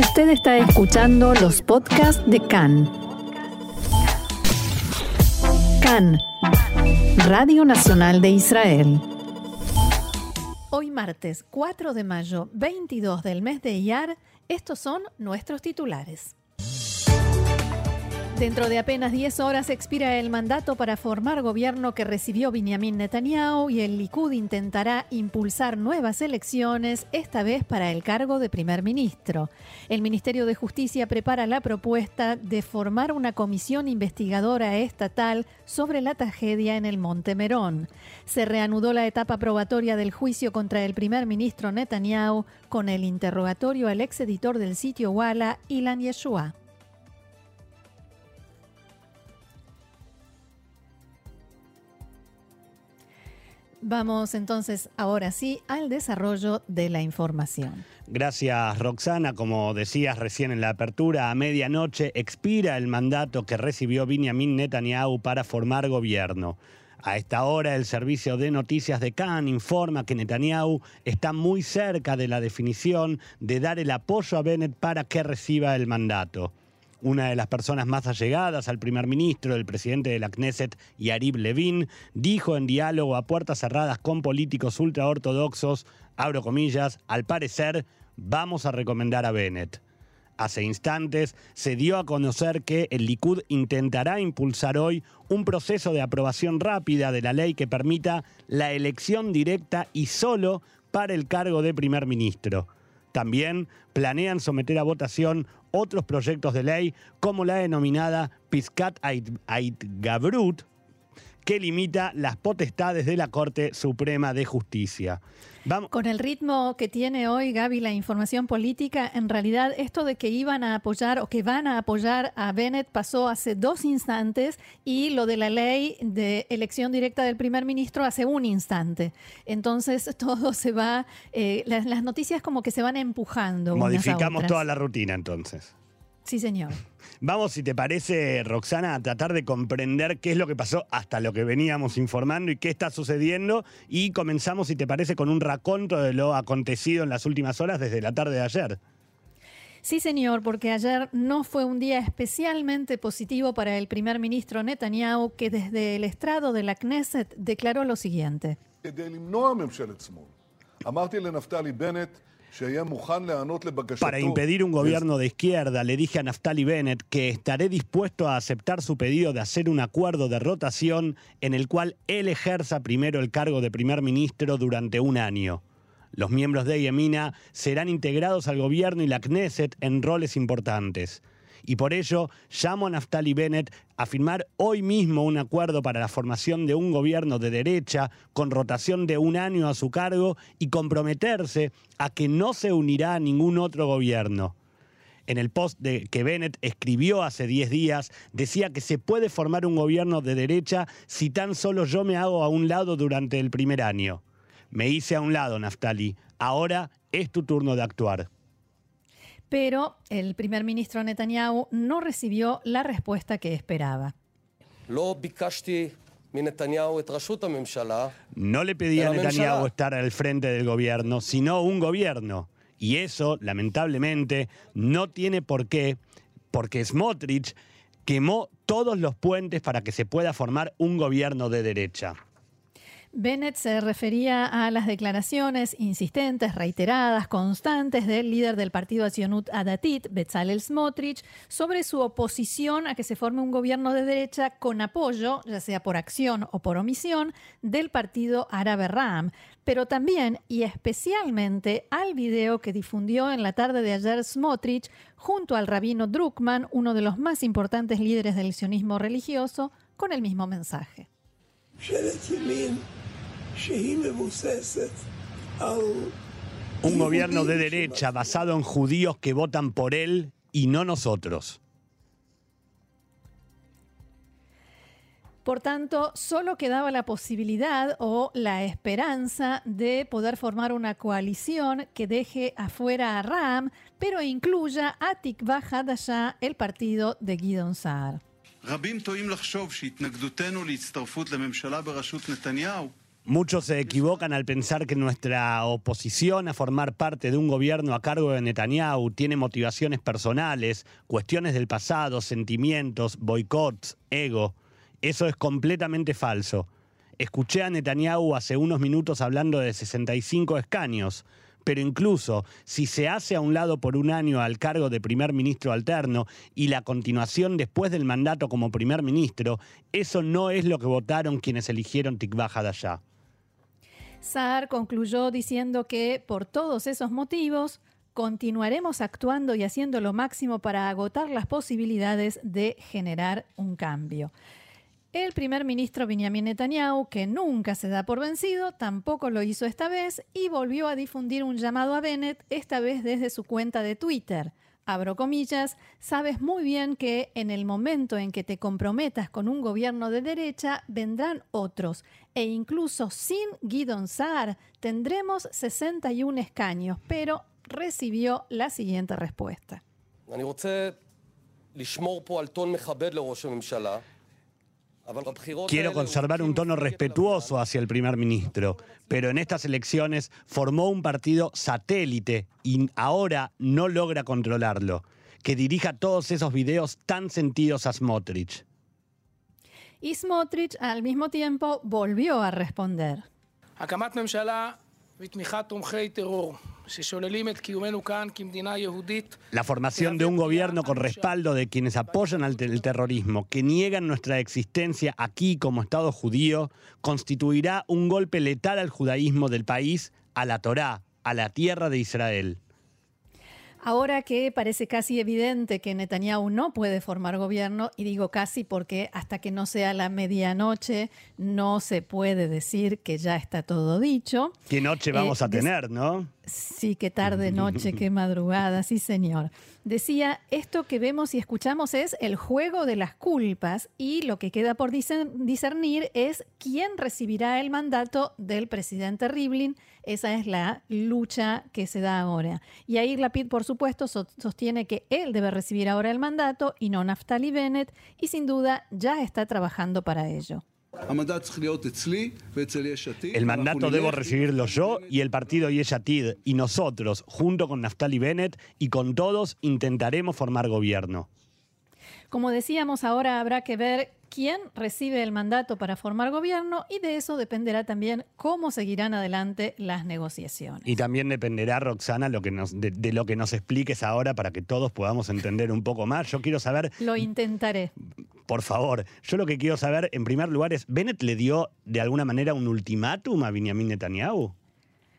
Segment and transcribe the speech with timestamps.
[0.00, 2.90] Usted está escuchando los podcasts de CAN.
[5.82, 6.18] CAN,
[7.28, 8.98] Radio Nacional de Israel.
[10.70, 14.16] Hoy martes 4 de mayo, 22 del mes de Iyar,
[14.48, 16.34] estos son nuestros titulares.
[18.40, 23.68] Dentro de apenas 10 horas expira el mandato para formar gobierno que recibió Benjamin Netanyahu
[23.68, 29.50] y el Likud intentará impulsar nuevas elecciones, esta vez para el cargo de primer ministro.
[29.90, 36.14] El Ministerio de Justicia prepara la propuesta de formar una comisión investigadora estatal sobre la
[36.14, 37.88] tragedia en el Monte Merón.
[38.24, 43.88] Se reanudó la etapa probatoria del juicio contra el primer ministro Netanyahu con el interrogatorio
[43.88, 46.54] al ex editor del sitio Walla, Ilan Yeshua.
[53.82, 57.84] Vamos entonces ahora sí al desarrollo de la información.
[58.06, 64.04] Gracias Roxana, como decías recién en la apertura, a medianoche expira el mandato que recibió
[64.04, 66.58] Benjamin Netanyahu para formar gobierno.
[67.02, 72.16] A esta hora el servicio de noticias de Cannes informa que Netanyahu está muy cerca
[72.16, 76.52] de la definición de dar el apoyo a Bennett para que reciba el mandato
[77.02, 81.36] una de las personas más allegadas al primer ministro, el presidente de la Knesset, Yarib
[81.36, 88.66] Levin, dijo en diálogo a puertas cerradas con políticos ultraortodoxos, abro comillas, al parecer vamos
[88.66, 89.80] a recomendar a Bennett.
[90.36, 96.00] Hace instantes se dio a conocer que el Likud intentará impulsar hoy un proceso de
[96.00, 101.60] aprobación rápida de la ley que permita la elección directa y solo para el cargo
[101.60, 102.68] de primer ministro.
[103.12, 110.62] También planean someter a votación otros proyectos de ley, como la denominada Piscat Ait Gabrut,
[111.50, 115.20] que limita las potestades de la Corte Suprema de Justicia.
[115.90, 120.28] Con el ritmo que tiene hoy Gaby la información política, en realidad esto de que
[120.28, 125.10] iban a apoyar o que van a apoyar a Bennett pasó hace dos instantes y
[125.10, 129.12] lo de la ley de elección directa del primer ministro hace un instante.
[129.44, 133.76] Entonces todo se va, eh, las, las, noticias como que se van empujando.
[133.76, 135.74] Modificamos toda la rutina entonces.
[136.30, 136.70] Sí, señor.
[137.20, 141.18] Vamos, si te parece, Roxana, a tratar de comprender qué es lo que pasó hasta
[141.18, 143.64] lo que veníamos informando y qué está sucediendo.
[143.88, 147.80] Y comenzamos, si te parece, con un raconto de lo acontecido en las últimas horas
[147.80, 148.78] desde la tarde de ayer.
[149.82, 155.34] Sí, señor, porque ayer no fue un día especialmente positivo para el primer ministro Netanyahu,
[155.34, 158.56] que desde el estrado de la Knesset declaró lo siguiente.
[164.00, 168.36] Para impedir un gobierno de izquierda, le dije a Naftali Bennett que estaré dispuesto a
[168.36, 173.20] aceptar su pedido de hacer un acuerdo de rotación en el cual él ejerza primero
[173.20, 175.62] el cargo de primer ministro durante un año.
[176.12, 181.22] Los miembros de Yemina serán integrados al gobierno y la Knesset en roles importantes
[181.64, 182.30] y por ello
[182.62, 186.92] llamo a Naftali Bennett a firmar hoy mismo un acuerdo para la formación de un
[186.92, 192.28] gobierno de derecha con rotación de un año a su cargo y comprometerse a que
[192.28, 194.56] no se unirá a ningún otro gobierno.
[195.26, 199.64] En el post de, que Bennett escribió hace 10 días, decía que se puede formar
[199.64, 203.50] un gobierno de derecha si tan solo yo me hago a un lado durante el
[203.50, 204.22] primer año.
[204.70, 206.16] Me hice a un lado, Naftali.
[206.38, 208.30] Ahora es tu turno de actuar
[209.50, 214.14] pero el primer ministro Netanyahu no recibió la respuesta que esperaba.
[218.34, 222.48] No le pedí a Netanyahu estar al frente del gobierno, sino un gobierno.
[222.78, 225.98] Y eso, lamentablemente, no tiene por qué,
[226.50, 227.54] porque Smotrich
[228.04, 232.14] quemó todos los puentes para que se pueda formar un gobierno de derecha.
[233.12, 240.06] Bennett se refería a las declaraciones insistentes, reiteradas, constantes del líder del partido Asionut Adatit,
[240.12, 245.40] Bezalel Smotrich, sobre su oposición a que se forme un gobierno de derecha con apoyo,
[245.44, 249.32] ya sea por acción o por omisión, del partido árabe Ram,
[249.64, 255.56] pero también y especialmente al video que difundió en la tarde de ayer Smotrich junto
[255.56, 260.46] al rabino Druckmann, uno de los más importantes líderes del sionismo religioso, con el mismo
[260.46, 261.08] mensaje.
[266.82, 271.60] Un gobierno de derecha basado en judíos que votan por él y no nosotros.
[275.44, 282.06] Por tanto, solo quedaba la posibilidad o la esperanza de poder formar una coalición que
[282.06, 288.22] deje afuera a Ram, pero incluya a Tikva Hadasha, el partido de Guidon Saar.
[293.30, 298.02] Muchos se equivocan al pensar que nuestra oposición a formar parte de un gobierno a
[298.02, 304.56] cargo de Netanyahu tiene motivaciones personales, cuestiones del pasado, sentimientos, boicots, ego.
[305.00, 306.66] Eso es completamente falso.
[307.18, 311.24] Escuché a Netanyahu hace unos minutos hablando de 65 escaños,
[311.62, 315.32] pero incluso si se hace a un lado por un año al cargo de primer
[315.32, 316.26] ministro alterno
[316.56, 319.60] y la continuación después del mandato como primer ministro,
[319.92, 323.02] eso no es lo que votaron quienes eligieron Tikva Hadashah.
[324.20, 327.80] Saar concluyó diciendo que por todos esos motivos
[328.12, 334.30] continuaremos actuando y haciendo lo máximo para agotar las posibilidades de generar un cambio.
[335.12, 339.88] El primer ministro Benjamin Netanyahu, que nunca se da por vencido, tampoco lo hizo esta
[339.88, 343.96] vez y volvió a difundir un llamado a Bennett, esta vez desde su cuenta de
[343.96, 344.52] Twitter
[344.92, 349.60] abro comillas, sabes muy bien que en el momento en que te comprometas con un
[349.60, 352.04] gobierno de derecha, vendrán otros,
[352.34, 359.82] e incluso sin Guidon Saar tendremos 61 escaños, pero recibió la siguiente respuesta.
[365.68, 368.76] Quiero conservar un tono respetuoso hacia el primer ministro,
[369.08, 375.02] pero en estas elecciones formó un partido satélite y ahora no logra controlarlo,
[375.42, 378.64] que dirija todos esos videos tan sentidos a Smotrich.
[380.00, 383.24] Y Smotrich al mismo tiempo volvió a responder.
[389.50, 394.06] La formación de un gobierno con respaldo de quienes apoyan al el terrorismo, que niegan
[394.06, 396.70] nuestra existencia aquí como Estado judío,
[397.00, 401.98] constituirá un golpe letal al judaísmo del país, a la Torá, a la tierra de
[401.98, 402.58] Israel.
[403.82, 409.08] Ahora que parece casi evidente que Netanyahu no puede formar gobierno, y digo casi porque
[409.14, 414.52] hasta que no sea la medianoche no se puede decir que ya está todo dicho.
[414.68, 416.28] ¿Qué noche vamos a eh, tener, no?
[416.50, 419.50] Sí, qué tarde, noche, qué madrugada, sí señor.
[419.84, 424.50] Decía, esto que vemos y escuchamos es el juego de las culpas y lo que
[424.50, 429.76] queda por discernir es quién recibirá el mandato del presidente Rivlin.
[430.02, 432.60] Esa es la lucha que se da ahora.
[432.86, 437.04] Y ahí Lapid, por supuesto, sostiene que él debe recibir ahora el mandato y no
[437.04, 440.64] Naftali Bennett y sin duda ya está trabajando para ello.
[443.32, 448.58] El mandato debo recibirlo yo y el partido Yeshatid y nosotros, junto con Naftali Bennett
[448.78, 451.28] y con todos, intentaremos formar gobierno.
[452.28, 457.16] Como decíamos, ahora habrá que ver quién recibe el mandato para formar gobierno y de
[457.16, 460.82] eso dependerá también cómo seguirán adelante las negociaciones.
[460.84, 464.52] Y también dependerá, Roxana, lo que nos, de, de, lo que nos expliques ahora para
[464.52, 466.30] que todos podamos entender un poco más.
[466.30, 466.92] Yo quiero saber...
[467.00, 467.92] Lo intentaré.
[468.50, 472.00] Por favor, yo lo que quiero saber en primer lugar es, ¿Bennett le dio de
[472.00, 474.52] alguna manera un ultimátum a Benjamin Netanyahu?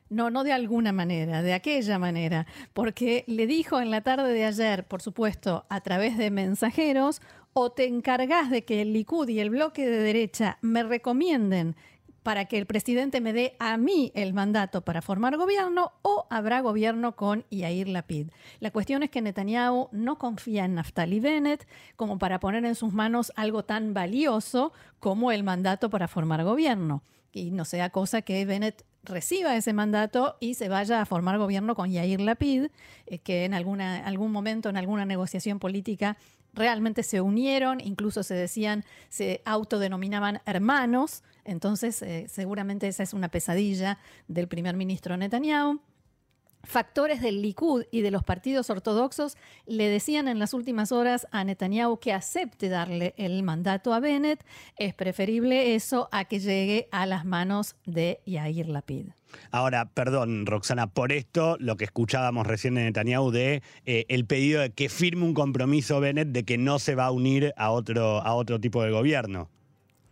[0.10, 4.44] No, no de alguna manera, de aquella manera, porque le dijo en la tarde de
[4.44, 7.22] ayer, por supuesto, a través de mensajeros,
[7.54, 11.78] o te encargas de que el Likud y el bloque de derecha me recomienden
[12.24, 16.62] para que el presidente me dé a mí el mandato para formar gobierno o habrá
[16.62, 18.30] gobierno con Yair Lapid.
[18.60, 22.94] La cuestión es que Netanyahu no confía en Naftali Bennett como para poner en sus
[22.94, 27.04] manos algo tan valioso como el mandato para formar gobierno.
[27.34, 31.76] Y no sea cosa que Bennett reciba ese mandato y se vaya a formar gobierno
[31.76, 32.68] con Yair Lapid,
[33.08, 36.18] eh, que en alguna, algún momento, en alguna negociación política,
[36.54, 43.30] realmente se unieron, incluso se decían, se autodenominaban hermanos, entonces eh, seguramente esa es una
[43.30, 45.80] pesadilla del primer ministro Netanyahu.
[46.64, 51.44] Factores del Likud y de los partidos ortodoxos le decían en las últimas horas a
[51.44, 54.46] Netanyahu que acepte darle el mandato a Bennett.
[54.78, 59.08] Es preferible eso a que llegue a las manos de Yair Lapid.
[59.50, 64.62] Ahora, perdón, Roxana, por esto lo que escuchábamos recién de Netanyahu de eh, el pedido
[64.62, 68.22] de que firme un compromiso Bennett de que no se va a unir a otro,
[68.22, 69.50] a otro tipo de gobierno.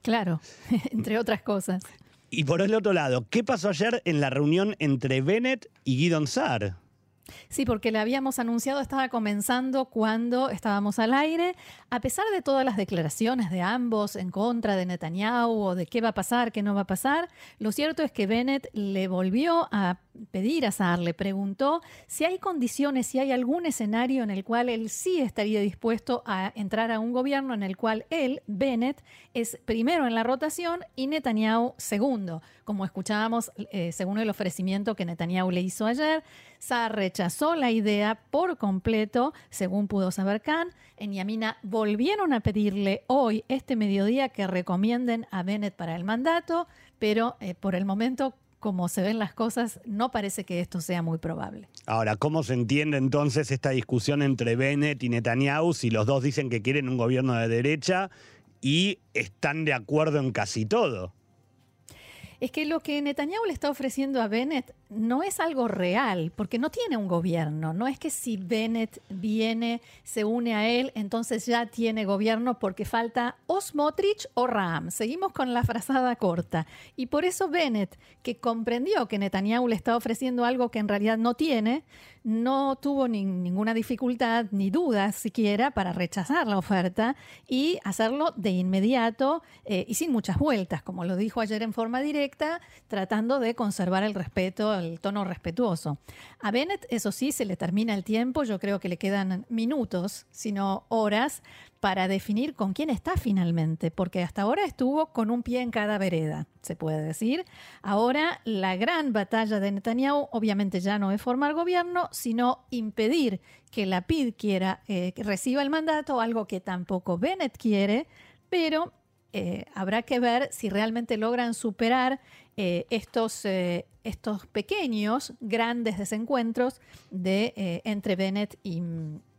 [0.10, 0.42] Claro,
[0.92, 1.84] entre otras cosas.
[2.32, 6.26] Y por el otro lado, ¿qué pasó ayer en la reunión entre Bennett y Guidon
[6.26, 6.78] Saar?
[7.50, 11.56] Sí, porque le habíamos anunciado, estaba comenzando cuando estábamos al aire.
[11.90, 16.02] A pesar de todas las declaraciones de ambos en contra de Netanyahu o de qué
[16.02, 19.68] va a pasar, qué no va a pasar, lo cierto es que Bennett le volvió
[19.72, 20.00] a
[20.32, 24.70] pedir a Saar, le preguntó si hay condiciones, si hay algún escenario en el cual
[24.70, 29.58] él sí estaría dispuesto a entrar a un gobierno en el cual él, Bennett, es
[29.66, 35.52] primero en la rotación y Netanyahu segundo, como escuchábamos eh, según el ofrecimiento que Netanyahu
[35.52, 36.24] le hizo ayer.
[36.60, 40.68] Saar rechazó la idea por completo, según pudo saber Khan.
[40.98, 46.68] En Yamina volvieron a pedirle hoy, este mediodía, que recomienden a Bennett para el mandato.
[47.00, 51.02] pero eh, por el momento como se ven las cosas, no parece que esto sea
[51.02, 51.70] muy probable.
[51.86, 56.50] Ahora, ¿cómo se entiende entonces esta discusión entre Bennett y Netanyahu si los dos dicen
[56.50, 58.12] que quieren un gobierno de derecha
[58.60, 61.14] y están de acuerdo en casi todo?
[62.40, 66.58] es que lo que Netanyahu le está ofreciendo a Bennett no es algo real, porque
[66.58, 67.74] no tiene un gobierno.
[67.74, 72.86] No es que si Bennett viene, se une a él, entonces ya tiene gobierno porque
[72.86, 74.90] falta o Smotrich o Ram.
[74.90, 76.66] Seguimos con la frazada corta.
[76.96, 81.20] Y por eso Bennett, que comprendió que Netanyahu le está ofreciendo algo que en realidad
[81.20, 81.84] no tiene,
[82.24, 87.16] no tuvo ninguna dificultad ni duda siquiera para rechazar la oferta
[87.48, 92.02] y hacerlo de inmediato eh, y sin muchas vueltas, como lo dijo ayer en forma
[92.02, 96.00] directa, tratando de conservar el respeto, el tono respetuoso.
[96.40, 100.26] A Bennett, eso sí, se le termina el tiempo, yo creo que le quedan minutos,
[100.32, 101.44] sino horas,
[101.80, 105.98] para definir con quién está finalmente, porque hasta ahora estuvo con un pie en cada
[105.98, 107.46] vereda, se puede decir.
[107.82, 113.40] Ahora la gran batalla de Netanyahu obviamente ya no es formar gobierno, sino impedir
[113.72, 118.08] que la PID quiera eh, que reciba el mandato, algo que tampoco Bennett quiere,
[118.50, 118.92] pero
[119.34, 122.20] eh, habrá que ver si realmente logran superar
[122.58, 128.82] eh, estos, estos pequeños, grandes desencuentros de, entre Bennett y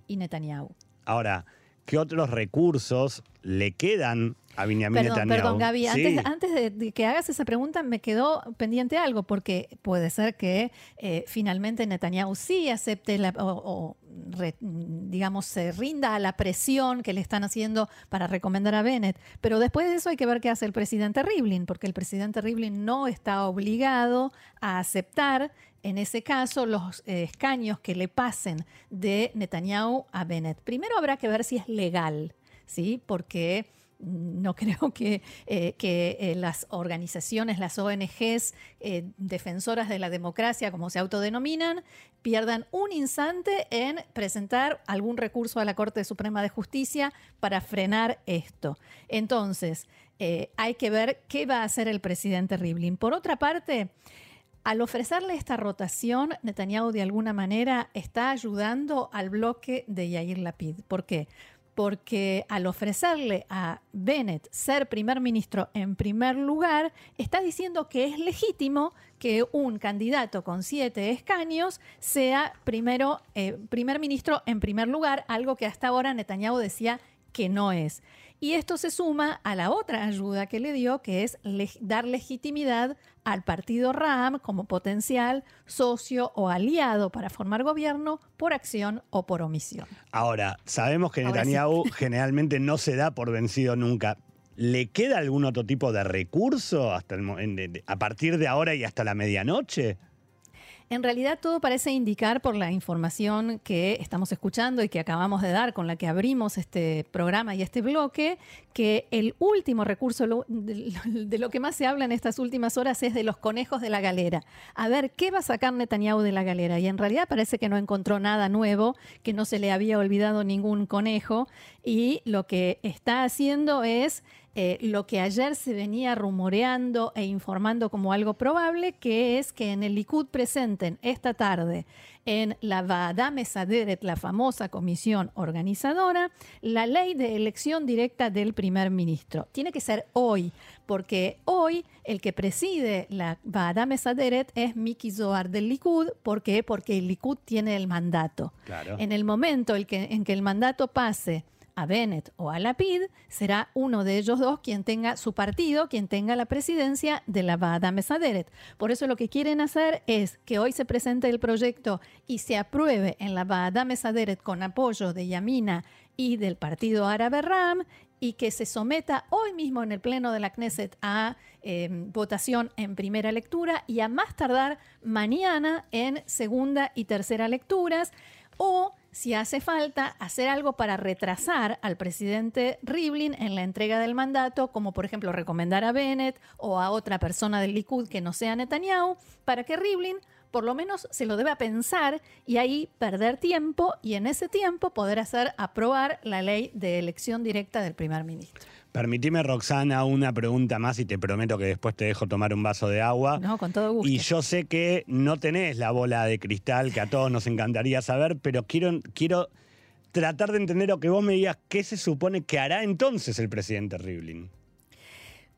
[0.09, 0.70] Netanyahu.
[1.04, 1.44] Ahora,
[1.87, 7.45] ¿qué otros recursos le quedan a Benjamin perdón, Perdón, Gaby, antes, de, que hagas esa
[7.45, 13.33] pregunta me quedó pendiente algo, porque puede ser que eh, finalmente Netanyahu sí acepte la,
[13.38, 13.97] o,
[14.61, 19.19] digamos, se rinda a la presión que le están haciendo para recomendar a Bennett.
[19.40, 22.40] Pero después de eso hay que ver qué hace el presidente Rivlin, porque el presidente
[22.40, 25.52] Rivlin no está obligado a aceptar
[25.83, 30.61] en ese caso, los eh, escaños que le pasen de Netanyahu a Bennett.
[30.61, 32.35] Primero habrá que ver si es legal,
[32.66, 33.02] ¿sí?
[33.07, 33.64] Porque
[34.00, 38.54] no creo que, eh, que eh, las organizaciones, las ONGs
[39.19, 41.83] defensoras de la democracia, como se autodenominan,
[42.23, 48.21] pierdan un instante en presentar algún recurso a la Corte Suprema de Justicia para frenar
[48.26, 48.78] esto.
[49.09, 49.87] Entonces,
[50.57, 52.97] hay que ver qué va a hacer el presidente Rivlin.
[52.97, 53.88] Por otra parte,
[54.62, 60.80] al ofrecerle esta rotación, Netanyahu de alguna manera está ayudando al bloque de Yair Lapid.
[60.87, 61.28] ¿Por qué?
[61.28, 61.28] Porque
[62.49, 68.92] al ofrecerle a Bennett ser primer ministro en primer lugar, está diciendo que es legítimo
[69.18, 75.56] que un candidato con siete escaños sea primero, eh, primer ministro en primer lugar, algo
[75.56, 77.00] que hasta ahora Netanyahu decía
[77.32, 78.02] que no es.
[78.40, 81.38] Y esto se suma a la otra ayuda que le dio, que es
[81.80, 89.02] dar legitimidad al partido RAM como potencial socio o aliado para formar gobierno por acción
[89.11, 89.87] o por omisión.
[90.11, 94.16] Ahora, sabemos que Netanyahu generalmente no se da por vencido nunca.
[94.56, 97.16] ¿Le queda algún otro tipo de recurso hasta
[97.87, 99.99] a partir de ahora y hasta la medianoche?
[100.92, 105.52] En realidad todo parece indicar por la información que estamos escuchando y que acabamos de
[105.52, 108.38] dar, con la que abrimos este programa y este bloque,
[108.73, 113.14] que el último recurso de lo que más se habla en estas últimas horas es
[113.14, 114.42] de los conejos de la galera.
[114.75, 116.80] A ver, ¿qué va a sacar Netanyahu de la galera?
[116.80, 120.42] Y en realidad parece que no encontró nada nuevo, que no se le había olvidado
[120.42, 121.47] ningún conejo
[121.85, 124.25] y lo que está haciendo es
[124.57, 129.71] eh, lo que ayer se venía rumoreando e informando como algo probable, que es que
[129.71, 131.87] en el Likud presenten esta tarde
[132.26, 138.90] en la Vaadá Mesaderet, la famosa comisión organizadora, la ley de elección directa del primer
[138.90, 139.47] ministro.
[139.52, 140.52] Tiene que ser hoy,
[140.85, 146.09] porque hoy el que preside la Vaadá Mesaderet es Miki Zohar del Likud.
[146.25, 146.64] ¿Por qué?
[146.64, 148.52] Porque el Likud tiene el mandato.
[148.99, 149.85] En el momento en
[150.25, 154.84] que el mandato pase a Bennett o a Lapid, será uno de ellos dos quien
[154.84, 158.50] tenga su partido, quien tenga la presidencia de la Bada Mesaderet.
[158.76, 162.56] Por eso lo que quieren hacer es que hoy se presente el proyecto y se
[162.56, 165.84] apruebe en la Bada Mesaderet con apoyo de Yamina
[166.16, 167.84] y del Partido Árabe Ram
[168.20, 172.70] y que se someta hoy mismo en el Pleno de la Knesset a em, votación
[172.76, 178.12] en primera lectura y a más tardar mañana en segunda y tercera lecturas
[178.58, 184.14] o si hace falta hacer algo para retrasar al presidente Rivlin en la entrega del
[184.14, 188.32] mandato, como por ejemplo recomendar a Bennett o a otra persona del Likud que no
[188.32, 190.16] sea Netanyahu, para que Rivlin
[190.50, 194.90] por lo menos se lo debe pensar y ahí perder tiempo y en ese tiempo
[194.90, 198.64] poder hacer aprobar la ley de elección directa del primer ministro.
[198.92, 202.88] Permitime, Roxana, una pregunta más y te prometo que después te dejo tomar un vaso
[202.88, 203.38] de agua.
[203.38, 204.11] No, con todo gusto.
[204.11, 208.02] Y yo sé que no tenés la bola de cristal que a todos nos encantaría
[208.02, 209.49] saber, pero quiero, quiero
[210.11, 213.49] tratar de entender o que vos me digas qué se supone que hará entonces el
[213.49, 214.50] presidente Rivlin.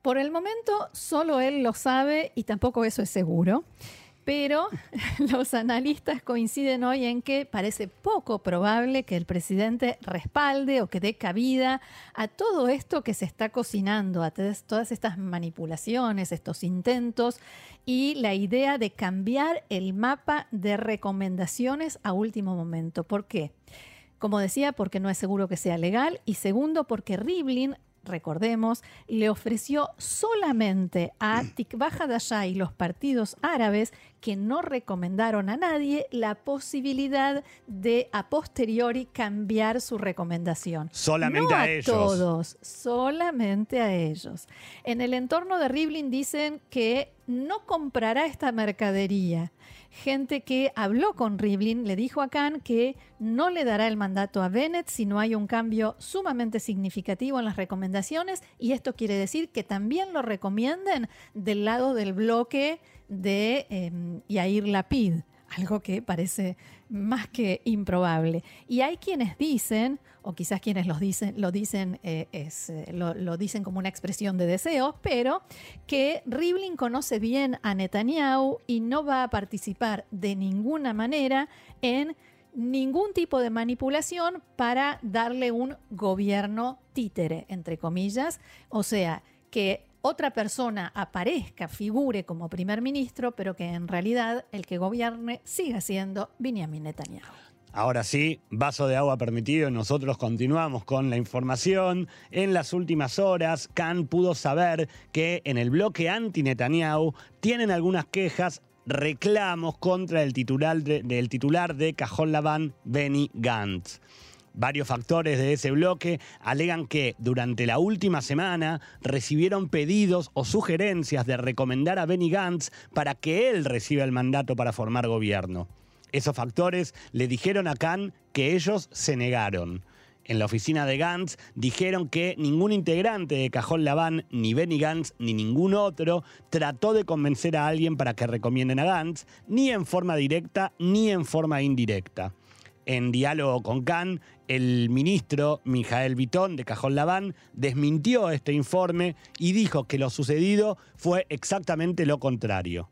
[0.03, 3.65] Por el momento, solo él lo sabe y tampoco eso es seguro.
[4.25, 4.69] Pero
[5.19, 11.01] los analistas coinciden hoy en que parece poco probable que el presidente respalde o que
[11.01, 11.81] dé cabida
[12.15, 17.41] a todo esto que se está cocinando, a todas estas manipulaciones, estos intentos
[17.85, 23.05] y la idea de cambiar el mapa de recomendaciones a último momento.
[23.05, 23.51] ¿Por qué?
[24.19, 29.29] Como decía, porque no es seguro que sea legal y segundo, porque Rivlin recordemos, le
[29.29, 37.43] ofreció solamente a Hadashah y los partidos árabes que no recomendaron a nadie la posibilidad
[37.67, 40.91] de a posteriori cambiar su recomendación.
[40.93, 41.87] Solamente a, ellos.
[41.87, 44.47] Todos, solamente a ellos.
[44.85, 49.53] En el entorno de Rivlin dicen que no comprará esta mercadería
[49.93, 54.43] gente que habló con Rivlin le dijo a Khan que no le dará el mandato
[54.43, 59.15] a Bennett si no hay un cambio sumamente significativo en las recomendaciones y esto quiere
[59.15, 63.93] decir que también lo recomienden del lado del bloque de eh,
[64.29, 65.21] Yair Lapid
[65.57, 66.57] algo que parece
[66.89, 68.43] más que improbable.
[68.69, 73.37] Y hay quienes dicen, o quizás quienes los dicen, lo dicen, eh, es, eh, lo,
[73.37, 75.43] dicen como una expresión de deseo, pero
[75.87, 81.49] que Rivlin conoce bien a Netanyahu y no va a participar de ninguna manera
[81.81, 82.17] en
[82.55, 88.41] ningún tipo de manipulación para darle un gobierno títere, entre comillas.
[88.69, 94.67] O sea, que otra persona aparezca, figure como primer ministro, pero que en realidad el
[94.67, 97.33] que gobierne siga siendo Benjamin Netanyahu.
[97.75, 99.71] Ahora sí, vaso de agua permitido.
[99.71, 102.07] Nosotros continuamos con la información.
[102.31, 108.61] En las últimas horas, Khan pudo saber que en el bloque anti-Netanyahu tienen algunas quejas,
[108.85, 114.01] reclamos contra el titular de, del titular de Cajón Laván, Benny Gantz.
[114.55, 121.25] Varios factores de ese bloque alegan que durante la última semana recibieron pedidos o sugerencias
[121.25, 125.69] de recomendar a Benny Gantz para que él reciba el mandato para formar gobierno.
[126.13, 129.83] Esos factores le dijeron a Khan que ellos se negaron.
[130.25, 135.15] En la oficina de Gantz dijeron que ningún integrante de Cajón Laván, ni Benny Gantz,
[135.19, 139.85] ni ningún otro, trató de convencer a alguien para que recomienden a Gantz, ni en
[139.87, 142.35] forma directa ni en forma indirecta.
[142.85, 144.21] En diálogo con Khan,
[144.57, 150.77] el ministro Mijael Vitón de Cajón Laván desmintió este informe y dijo que lo sucedido
[150.95, 152.91] fue exactamente lo contrario.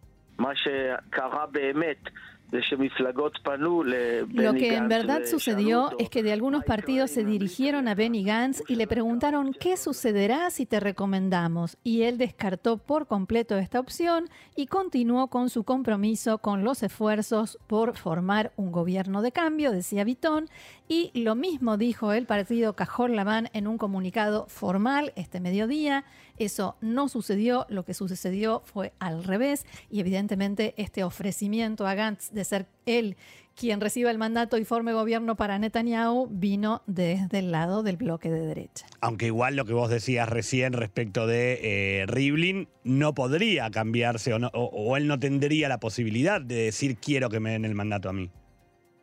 [4.32, 8.62] Lo que en verdad sucedió es que de algunos partidos se dirigieron a Benny Gantz
[8.68, 11.76] y le preguntaron qué sucederá si te recomendamos.
[11.84, 17.58] Y él descartó por completo esta opción y continuó con su compromiso con los esfuerzos
[17.66, 20.48] por formar un gobierno de cambio, decía Vitón.
[20.88, 26.04] Y lo mismo dijo el partido Cajón Lamán en un comunicado formal este mediodía.
[26.40, 32.30] Eso no sucedió, lo que sucedió fue al revés y evidentemente este ofrecimiento a Gantz
[32.32, 33.18] de ser él
[33.54, 38.30] quien reciba el mandato y forme gobierno para Netanyahu vino desde el lado del bloque
[38.30, 38.86] de derecha.
[39.02, 44.38] Aunque igual lo que vos decías recién respecto de eh, Rivlin no podría cambiarse o,
[44.38, 48.14] o él no tendría la posibilidad de decir quiero que me den el mandato a
[48.14, 48.30] mí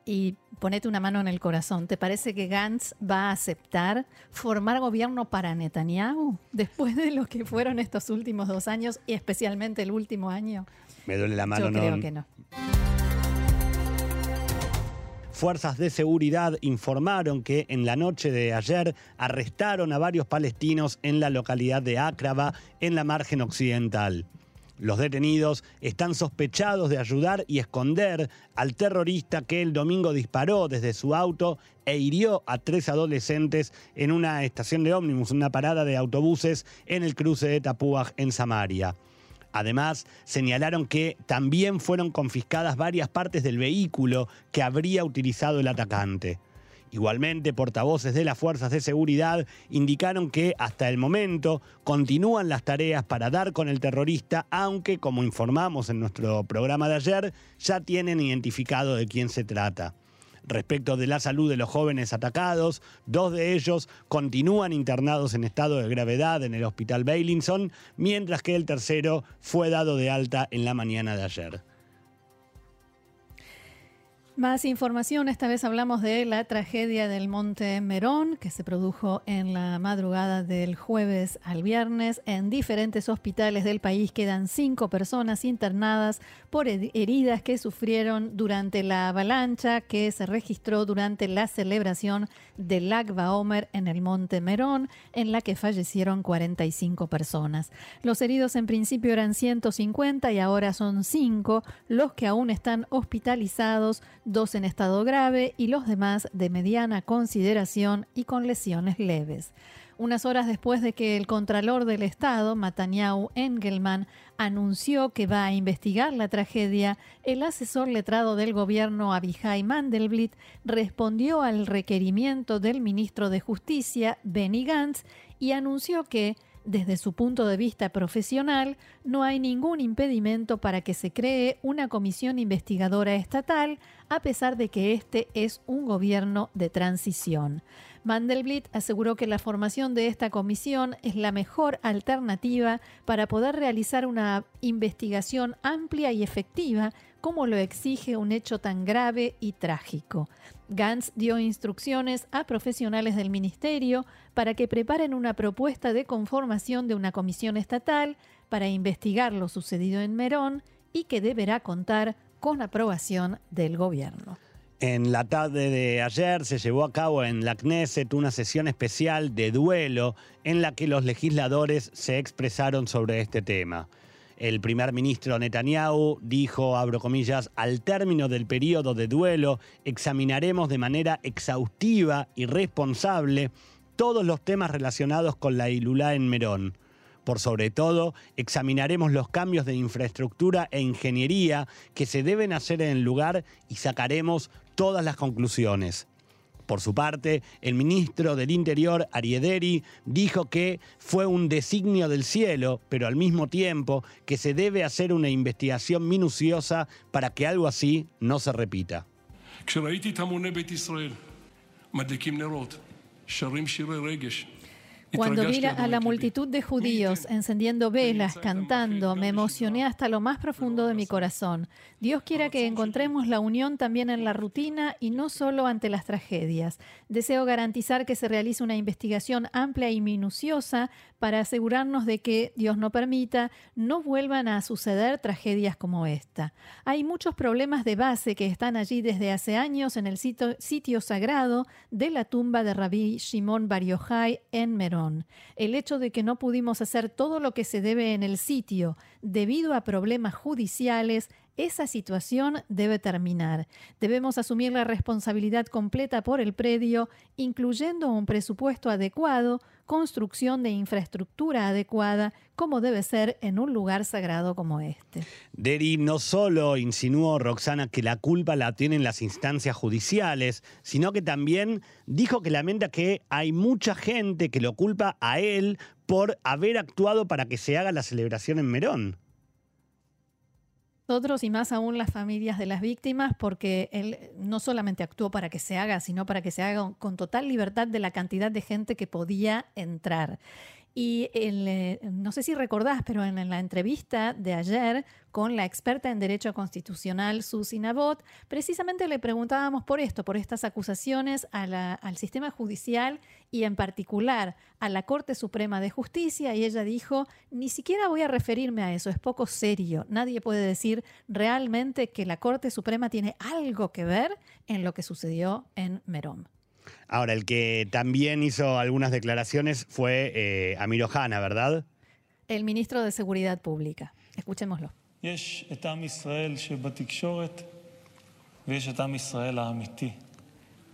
[0.07, 4.79] y ponete una mano en el corazón, ¿te parece que Gantz va a aceptar formar
[4.79, 9.91] gobierno para Netanyahu después de lo que fueron estos últimos dos años y especialmente el
[9.91, 10.65] último año?
[11.05, 11.69] Me duele la mano.
[11.69, 12.25] Yo creo que no.
[15.31, 21.19] Fuerzas de seguridad informaron que en la noche de ayer arrestaron a varios palestinos en
[21.19, 24.25] la localidad de Akraba, en la margen occidental.
[24.79, 30.93] Los detenidos están sospechados de ayudar y esconder al terrorista que el domingo disparó desde
[30.93, 35.97] su auto e hirió a tres adolescentes en una estación de ómnibus, una parada de
[35.97, 38.95] autobuses en el cruce de Tapuaj en Samaria.
[39.51, 46.39] Además, señalaron que también fueron confiscadas varias partes del vehículo que habría utilizado el atacante.
[46.91, 53.03] Igualmente, portavoces de las fuerzas de seguridad indicaron que hasta el momento continúan las tareas
[53.03, 58.21] para dar con el terrorista, aunque, como informamos en nuestro programa de ayer, ya tienen
[58.21, 59.95] identificado de quién se trata.
[60.47, 65.77] Respecto de la salud de los jóvenes atacados, dos de ellos continúan internados en estado
[65.77, 70.63] de gravedad en el hospital Bailinson, mientras que el tercero fue dado de alta en
[70.63, 71.63] la mañana de ayer.
[74.37, 79.51] Más información, esta vez hablamos de la tragedia del Monte Merón que se produjo en
[79.51, 82.21] la madrugada del jueves al viernes.
[82.27, 86.21] En diferentes hospitales del país quedan cinco personas internadas
[86.51, 93.13] por heridas que sufrieron durante la avalancha que se registró durante la celebración del Lag
[93.13, 97.71] Baomer en el Monte Merón, en la que fallecieron 45 personas.
[98.03, 104.03] Los heridos en principio eran 150 y ahora son cinco los que aún están hospitalizados
[104.27, 109.53] dos en estado grave y los demás de mediana consideración y con lesiones leves.
[109.97, 114.05] Unas horas después de que el Contralor del Estado, Mataniau Engelman,
[114.37, 120.35] anunció que va a investigar la tragedia, el asesor letrado del gobierno Abihai Mandelblit
[120.65, 125.03] respondió al requerimiento del ministro de Justicia, Benny Gantz,
[125.39, 126.35] y anunció que
[126.67, 128.75] desde su punto de vista profesional,
[129.05, 134.67] no hay ningún impedimento para que se cree una comisión investigadora estatal, a pesar de
[134.67, 137.63] que este es un gobierno de transición.
[138.03, 144.05] Mandelblit aseguró que la formación de esta comisión es la mejor alternativa para poder realizar
[144.05, 150.29] una investigación amplia y efectiva como lo exige un hecho tan grave y trágico.
[150.69, 156.95] Gantz dio instrucciones a profesionales del ministerio para que preparen una propuesta de conformación de
[156.95, 158.17] una comisión estatal
[158.49, 164.37] para investigar lo sucedido en Merón y que deberá contar con aprobación del gobierno.
[164.79, 169.33] En la tarde de ayer se llevó a cabo en la Knesset una sesión especial
[169.33, 173.87] de duelo en la que los legisladores se expresaron sobre este tema.
[174.37, 180.77] El primer ministro Netanyahu dijo, abro comillas, al término del periodo de duelo examinaremos de
[180.77, 183.49] manera exhaustiva y responsable
[183.95, 186.77] todos los temas relacionados con la Ilulá en Merón.
[187.23, 192.89] Por sobre todo, examinaremos los cambios de infraestructura e ingeniería que se deben hacer en
[192.89, 196.07] el lugar y sacaremos todas las conclusiones.
[196.67, 202.81] Por su parte, el ministro del Interior, Ariederi, dijo que fue un designio del cielo,
[202.89, 208.07] pero al mismo tiempo que se debe hacer una investigación minuciosa para que algo así
[208.19, 209.07] no se repita.
[215.15, 220.37] Cuando vi a la multitud de judíos encendiendo velas, cantando, me emocioné hasta lo más
[220.37, 221.69] profundo de mi corazón.
[221.99, 226.05] Dios quiera que encontremos la unión también en la rutina y no solo ante las
[226.05, 226.77] tragedias.
[227.07, 232.77] Deseo garantizar que se realice una investigación amplia y minuciosa para asegurarnos de que, Dios
[232.77, 236.53] no permita, no vuelvan a suceder tragedias como esta.
[236.85, 241.65] Hay muchos problemas de base que están allí desde hace años en el sitio, sagrado
[241.91, 244.96] de la tumba de Rabí Shimon Bar Yochai en Merón.
[245.55, 248.97] El hecho de que no pudimos hacer todo lo que se debe en el sitio
[249.21, 253.67] debido a problemas judiciales, esa situación debe terminar.
[253.99, 261.67] Debemos asumir la responsabilidad completa por el predio, incluyendo un presupuesto adecuado, construcción de infraestructura
[261.67, 265.23] adecuada, como debe ser en un lugar sagrado como este.
[265.53, 271.21] Deri no solo insinuó, Roxana, que la culpa la tienen las instancias judiciales, sino que
[271.21, 276.77] también dijo que lamenta que hay mucha gente que lo culpa a él por haber
[276.77, 279.17] actuado para que se haga la celebración en Merón
[281.07, 285.49] nosotros y más aún las familias de las víctimas, porque él no solamente actuó para
[285.49, 288.61] que se haga, sino para que se haga con total libertad de la cantidad de
[288.61, 290.37] gente que podía entrar.
[290.99, 296.09] Y eh, no sé si recordás, pero en, la entrevista de ayer con la experta
[296.09, 302.49] en Derecho Constitucional, Susi Nabot, precisamente le preguntábamos por esto, por estas acusaciones al sistema
[302.49, 303.19] judicial
[303.51, 308.21] y en particular a la Corte Suprema de Justicia, y ella dijo, ni siquiera voy
[308.21, 310.05] a referirme a eso, es poco serio.
[310.09, 315.03] Nadie puede decir realmente que la Corte Suprema tiene algo que ver en lo que
[315.03, 316.47] sucedió en Merón.
[317.07, 321.85] Ahora, el que también hizo algunas declaraciones fue eh, Amir Ohana, ¿verdad?
[322.47, 324.13] El ministro de Seguridad Pública.
[324.35, 324.93] Escuchémoslo.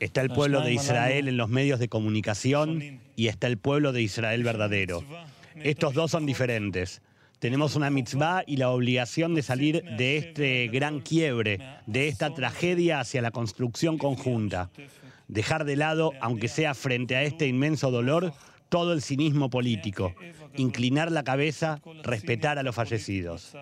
[0.03, 4.01] Está el pueblo de Israel en los medios de comunicación y está el pueblo de
[4.01, 5.03] Israel verdadero.
[5.55, 7.01] Estos dos son diferentes.
[7.39, 12.99] Tenemos una mitzvah y la obligación de salir de este gran quiebre, de esta tragedia
[12.99, 14.69] hacia la construcción conjunta
[15.27, 18.33] dejar de lado, aunque sea frente a este inmenso dolor,
[18.69, 20.13] todo el cinismo político,
[20.55, 23.55] inclinar la cabeza, respetar a los fallecidos.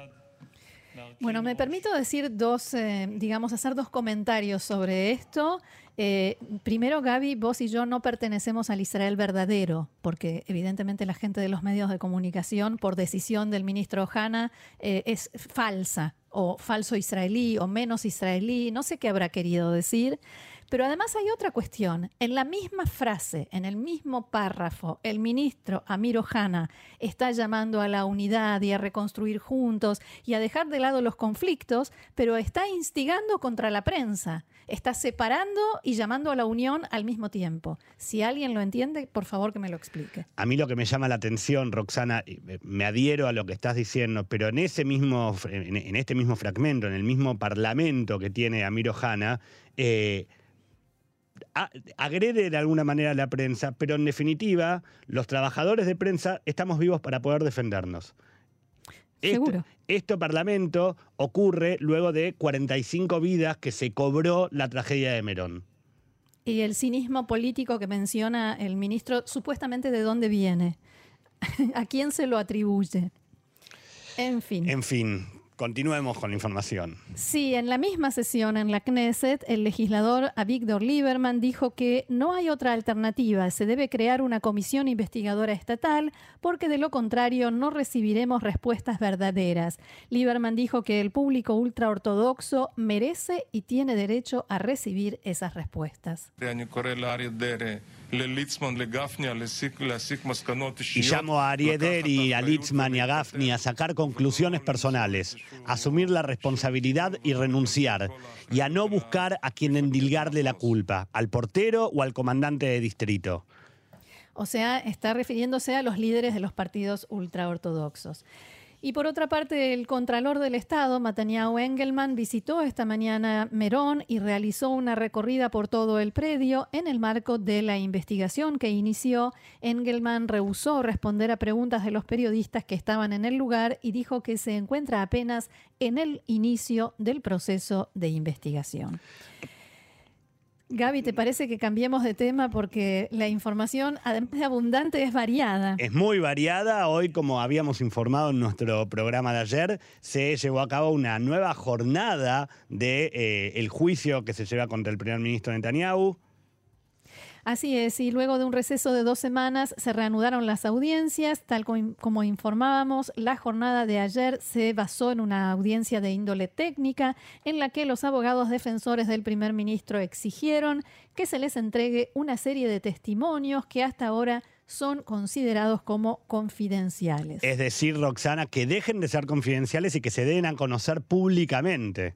[1.20, 5.62] Bueno, me permito decir dos, eh, digamos, hacer dos comentarios sobre esto.
[5.98, 11.42] Eh, primero, Gaby, vos y yo no pertenecemos al Israel verdadero, porque evidentemente la gente
[11.42, 16.96] de los medios de comunicación, por decisión del ministro Hanna, eh, es falsa o falso
[16.96, 20.20] israelí o menos israelí, no sé qué habrá querido decir,
[20.72, 22.10] pero además hay otra cuestión.
[22.18, 27.90] En la misma frase, en el mismo párrafo, el ministro Amir Ohana está llamando a
[27.90, 32.70] la unidad y a reconstruir juntos y a dejar de lado los conflictos, pero está
[32.70, 34.46] instigando contra la prensa.
[34.68, 37.78] Está separando y llamando a la unión al mismo tiempo.
[37.98, 40.26] Si alguien lo entiende, por favor que me lo explique.
[40.38, 42.24] A mí lo que me llama la atención, Roxana,
[42.62, 46.88] me adhiero a lo que estás diciendo, pero en ese mismo, en este mismo fragmento,
[46.88, 49.42] en el mismo parlamento que tiene Amir Ohana,
[49.76, 50.28] eh,
[51.98, 56.80] agrede de alguna manera a la prensa, pero en definitiva, los trabajadores de prensa estamos
[56.80, 58.16] vivos para poder defendernos.
[59.22, 59.66] Seguro.
[59.88, 65.64] Este, parlamento ocurre luego de 45 vidas que se cobró la tragedia de Merón.
[66.44, 70.80] Y el cinismo político que menciona el ministro, supuestamente de dónde viene,
[71.76, 73.12] a quién se lo atribuye.
[74.18, 74.68] En fin.
[74.68, 75.28] En fin,
[75.62, 76.98] Continuemos con la información.
[77.14, 82.34] Sí, en la misma sesión en la Knesset, el legislador Avigdor Lieberman dijo que no
[82.34, 87.70] hay otra alternativa, se debe crear una comisión investigadora estatal porque de lo contrario no
[87.70, 89.78] recibiremos respuestas verdaderas.
[90.10, 96.32] Lieberman dijo que el público ultraortodoxo merece y tiene derecho a recibir esas respuestas.
[100.96, 106.10] Y llamo a Arieder y a Litzman y a Gafni a sacar conclusiones personales, asumir
[106.10, 108.12] la responsabilidad y renunciar,
[108.52, 112.82] y a no buscar a quien endilgarle la culpa, al portero o al comandante de
[112.82, 113.46] distrito.
[114.34, 118.26] O sea, está refiriéndose a los líderes de los partidos ultraortodoxos.
[118.84, 124.18] Y por otra parte, el Contralor del Estado, Mataniao Engelman, visitó esta mañana Merón y
[124.18, 129.34] realizó una recorrida por todo el predio en el marco de la investigación que inició.
[129.62, 134.22] Engelman rehusó responder a preguntas de los periodistas que estaban en el lugar y dijo
[134.22, 139.00] que se encuentra apenas en el inicio del proceso de investigación.
[140.74, 142.50] Gaby, ¿te parece que cambiemos de tema?
[142.50, 145.76] Porque la información, además de abundante, es variada.
[145.78, 146.88] Es muy variada.
[146.88, 151.54] Hoy, como habíamos informado en nuestro programa de ayer, se llevó a cabo una nueva
[151.54, 156.18] jornada del de, eh, juicio que se lleva contra el primer ministro Netanyahu.
[157.44, 161.66] Así es, y luego de un receso de dos semanas se reanudaron las audiencias, tal
[161.66, 167.60] como informábamos, la jornada de ayer se basó en una audiencia de índole técnica en
[167.60, 170.84] la que los abogados defensores del primer ministro exigieron
[171.16, 177.44] que se les entregue una serie de testimonios que hasta ahora son considerados como confidenciales.
[177.44, 182.16] Es decir, Roxana, que dejen de ser confidenciales y que se den a conocer públicamente.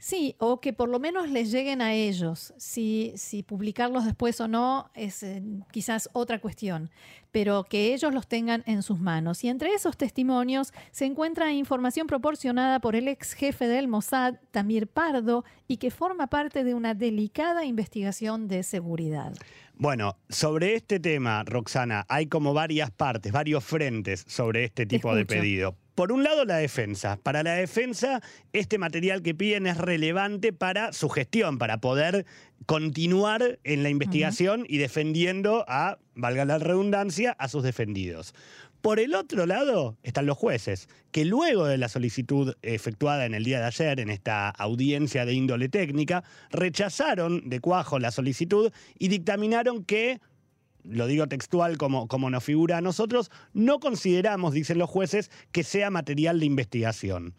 [0.00, 2.54] Sí, o que por lo menos les lleguen a ellos.
[2.56, 6.90] Si, si publicarlos después o no es eh, quizás otra cuestión,
[7.32, 9.42] pero que ellos los tengan en sus manos.
[9.42, 14.86] Y entre esos testimonios se encuentra información proporcionada por el ex jefe del Mossad, Tamir
[14.86, 19.34] Pardo, y que forma parte de una delicada investigación de seguridad.
[19.74, 25.26] Bueno, sobre este tema, Roxana, hay como varias partes, varios frentes sobre este tipo de
[25.26, 25.76] pedido.
[25.98, 27.18] Por un lado, la defensa.
[27.20, 32.24] Para la defensa, este material que piden es relevante para su gestión, para poder
[32.66, 38.32] continuar en la investigación y defendiendo a, valga la redundancia, a sus defendidos.
[38.80, 43.42] Por el otro lado están los jueces, que luego de la solicitud efectuada en el
[43.42, 49.08] día de ayer, en esta audiencia de índole técnica, rechazaron de cuajo la solicitud y
[49.08, 50.20] dictaminaron que
[50.88, 55.62] lo digo textual como, como nos figura a nosotros, no consideramos, dicen los jueces, que
[55.62, 57.34] sea material de investigación.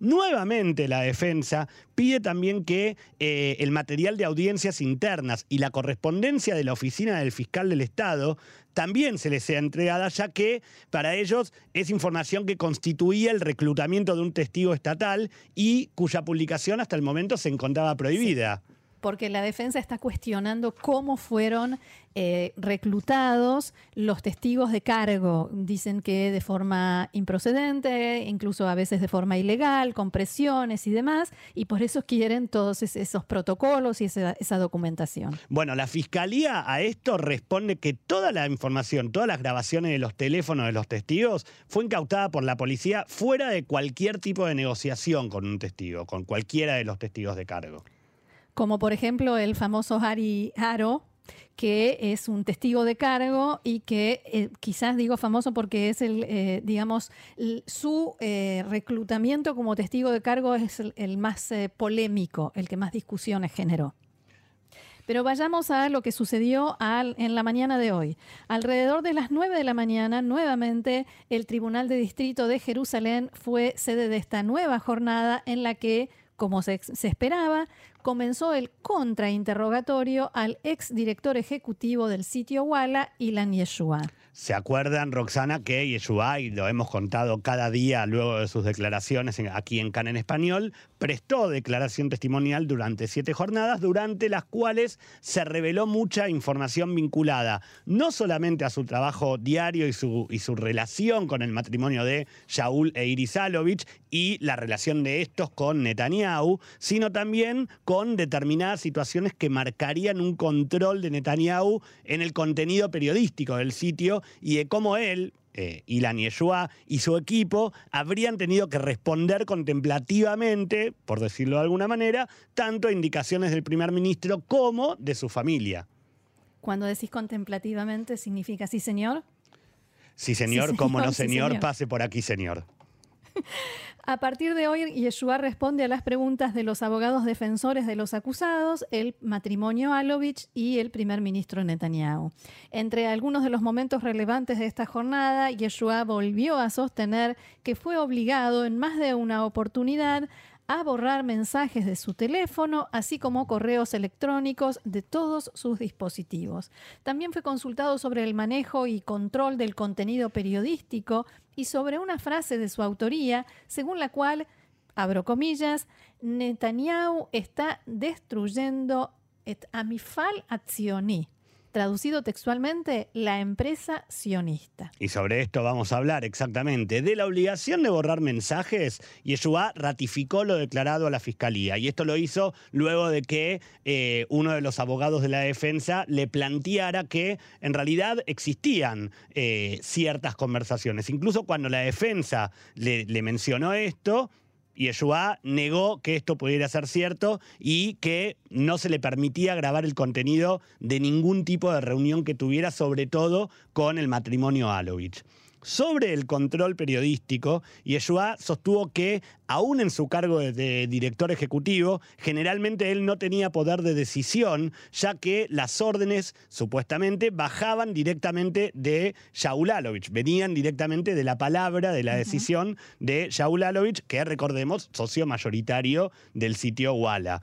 [0.00, 6.54] Nuevamente la defensa pide también que eh, el material de audiencias internas y la correspondencia
[6.54, 8.36] de la oficina del fiscal del Estado
[8.74, 14.16] también se les sea entregada, ya que para ellos es información que constituía el reclutamiento
[14.16, 18.62] de un testigo estatal y cuya publicación hasta el momento se encontraba prohibida
[19.04, 21.78] porque la defensa está cuestionando cómo fueron
[22.14, 25.50] eh, reclutados los testigos de cargo.
[25.52, 31.34] Dicen que de forma improcedente, incluso a veces de forma ilegal, con presiones y demás,
[31.54, 35.38] y por eso quieren todos esos protocolos y esa, esa documentación.
[35.50, 40.14] Bueno, la fiscalía a esto responde que toda la información, todas las grabaciones de los
[40.14, 45.28] teléfonos de los testigos fue incautada por la policía fuera de cualquier tipo de negociación
[45.28, 47.84] con un testigo, con cualquiera de los testigos de cargo
[48.54, 51.02] como por ejemplo el famoso Harry Haro,
[51.56, 56.24] que es un testigo de cargo y que eh, quizás digo famoso porque es el,
[56.24, 57.10] eh, digamos,
[57.66, 63.52] su eh, reclutamiento como testigo de cargo es el, más polémico, el que más discusiones
[63.52, 63.94] generó.
[65.06, 68.16] Pero vayamos a lo que sucedió en la mañana de hoy.
[68.48, 73.74] Alrededor de las 9 de la mañana, nuevamente, el Tribunal de Distrito de Jerusalén fue
[73.76, 77.66] sede de esta nueva jornada en la que como se, esperaba,
[78.04, 84.02] comenzó el contrainterrogatorio al ex director ejecutivo del sitio Walla, Ilan Yeshua.
[84.32, 89.40] ¿Se acuerdan, Roxana, que Yeshua, y lo hemos contado cada día luego de sus declaraciones
[89.50, 95.44] aquí en CAN en Español, prestó declaración testimonial durante siete jornadas, durante las cuales se
[95.44, 101.26] reveló mucha información vinculada no solamente a su trabajo diario y su, y su relación
[101.26, 106.58] con el matrimonio de Shaul e Iris Alovich y la relación de estos con Netanyahu,
[106.78, 113.56] sino también con determinadas situaciones que marcarían un control de Netanyahu en el contenido periodístico
[113.56, 118.78] del sitio y de cómo él, eh, Ilan Yeshua y su equipo habrían tenido que
[118.78, 125.14] responder contemplativamente, por decirlo de alguna manera, tanto a indicaciones del primer ministro como de
[125.14, 125.86] su familia.
[126.60, 129.22] Cuando decís contemplativamente, ¿significa sí, señor?
[130.16, 132.64] Sí, señor, como no, señor, pase por aquí, señor.
[134.06, 138.12] A partir de hoy, Yeshua responde a las preguntas de los abogados defensores de los
[138.12, 142.30] acusados, el matrimonio Alovich y el primer ministro Netanyahu.
[142.70, 147.96] Entre algunos de los momentos relevantes de esta jornada, Yeshua volvió a sostener que fue
[147.96, 150.28] obligado en más de una oportunidad
[150.66, 156.70] a borrar mensajes de su teléfono, así como correos electrónicos de todos sus dispositivos.
[157.02, 162.58] También fue consultado sobre el manejo y control del contenido periodístico y sobre una frase
[162.58, 164.46] de su autoría, según la cual,
[164.94, 165.86] abro comillas,
[166.20, 169.12] Netanyahu está destruyendo
[169.46, 171.28] et amifal accioni
[171.74, 174.92] traducido textualmente, la empresa sionista.
[175.00, 177.02] Y sobre esto vamos a hablar exactamente.
[177.02, 181.76] De la obligación de borrar mensajes, Yeshua ratificó lo declarado a la fiscalía.
[181.76, 186.04] Y esto lo hizo luego de que eh, uno de los abogados de la defensa
[186.06, 191.10] le planteara que en realidad existían eh, ciertas conversaciones.
[191.10, 194.30] Incluso cuando la defensa le, le mencionó esto,
[194.74, 199.94] Yeshua negó que esto pudiera ser cierto y que no se le permitía grabar el
[199.94, 205.24] contenido de ningún tipo de reunión que tuviera, sobre todo con el matrimonio Alovich
[205.64, 212.92] sobre el control periodístico, Yeshua sostuvo que, aún en su cargo de, director ejecutivo, generalmente
[212.92, 219.70] él no tenía poder de decisión, ya que las órdenes supuestamente bajaban directamente de Shaul
[219.70, 225.26] Alovich, venían directamente de la palabra, de la decisión de Shaul Alovich, que recordemos, socio
[225.26, 227.40] mayoritario del sitio Walla.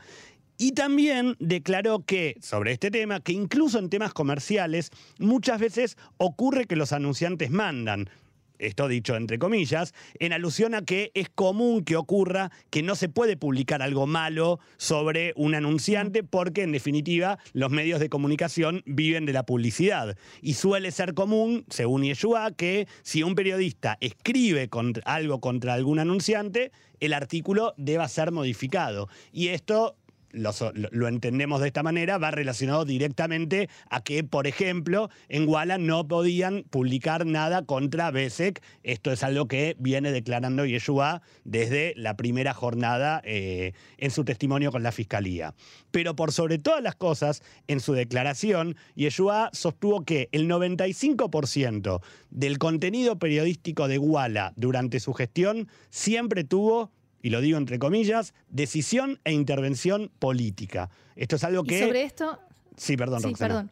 [0.62, 6.67] Y también declaró que, sobre este tema, que incluso en temas comerciales, muchas veces ocurre
[6.67, 8.12] que los anunciantes mandan,
[8.60, 13.10] esto dicho entre comillas, en alusión a que es común que ocurra que no se
[13.10, 19.26] puede publicar algo malo sobre un anunciante porque en definitiva los medios de comunicación viven
[19.26, 20.15] de la publicidad.
[20.43, 24.69] Y suele ser común, según Yeshua, que si un periodista escribe
[25.06, 29.10] algo contra algún anunciante, el artículo deba ser modificado.
[29.32, 29.95] Y esto
[30.33, 36.07] lo, entendemos de esta manera, va relacionado directamente a que, por ejemplo, en Walla no
[36.07, 38.61] podían publicar nada contra Besek.
[38.83, 44.71] Esto es algo que viene declarando Yeshua desde la primera jornada eh, en su testimonio
[44.71, 45.53] con la fiscalía.
[45.91, 52.57] Pero por sobre todas las cosas, en su declaración, Yeshua sostuvo que el 95% del
[52.57, 56.91] contenido periodístico de Walla durante su gestión siempre tuvo
[57.21, 60.89] y lo digo entre comillas, decisión e intervención política.
[61.15, 61.79] Esto es algo que...
[61.79, 62.39] sobre esto...
[62.77, 63.71] Sí, perdón, sí, perdón.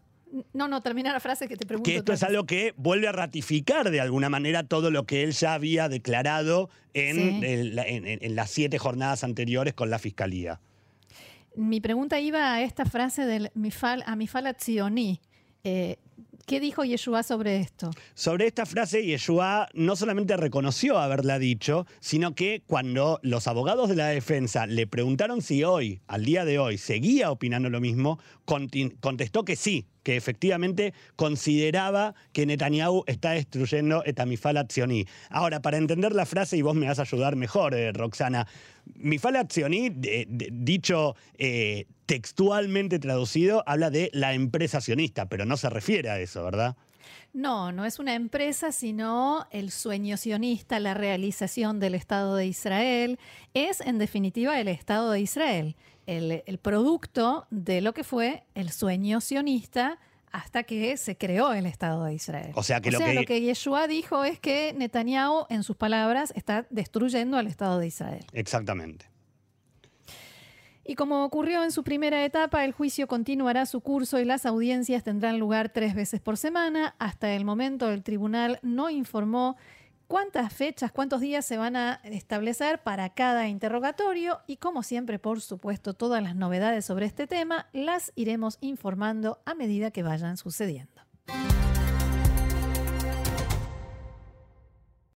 [0.54, 1.90] No, no, termina la frase que te pregunto.
[1.90, 5.32] Que esto es algo que vuelve a ratificar de alguna manera todo lo que él
[5.32, 10.60] ya había declarado en, en, las siete jornadas anteriores con la Fiscalía.
[11.56, 15.20] Mi pregunta iba a esta frase del Mifal, a Mifal Tzioni.
[15.64, 15.98] Eh,
[16.50, 17.92] ¿Qué dijo Yeshua sobre esto?
[18.16, 23.96] Sobre esta frase, Yeshua no solamente reconoció haberla dicho, sino que cuando los abogados de
[23.96, 29.46] la defensa le preguntaron si hoy, al día de hoy, seguía opinando lo mismo, contestó
[29.46, 35.06] que sí, que efectivamente consideraba que Netanyahu está destruyendo Etamifal Accioní.
[35.30, 38.48] Ahora, para entender la frase, y vos me vas a ayudar mejor, eh, Roxana,
[38.96, 46.10] Mifal Accioní, dicho eh, textualmente traducido, habla de la empresa sionista, pero no se refiere
[46.10, 46.76] a eso, ¿verdad?
[47.32, 53.20] No, no es una empresa, sino el sueño sionista, la realización del Estado de Israel.
[53.54, 55.76] Es, en definitiva, el Estado de Israel,
[56.10, 60.00] el, producto de lo que fue el sueño sionista
[60.32, 62.52] hasta que se creó el Estado de Israel.
[62.56, 63.14] O sea, que, lo, que...
[63.14, 67.88] lo que Yeshua dijo es que Netanyahu, en sus palabras, está destruyendo al Estado de
[67.88, 68.26] Israel.
[68.34, 69.08] Exactamente.
[70.84, 75.04] Y como ocurrió en su primera etapa, el juicio continuará su curso y las audiencias
[75.04, 76.96] tendrán lugar tres veces por semana.
[76.98, 79.56] Hasta el momento el tribunal no informó
[80.10, 85.40] cuántas fechas, cuántos días se van a establecer para cada interrogatorio y como siempre, por
[85.40, 91.02] supuesto, todas las novedades sobre este tema las iremos informando a medida que vayan sucediendo.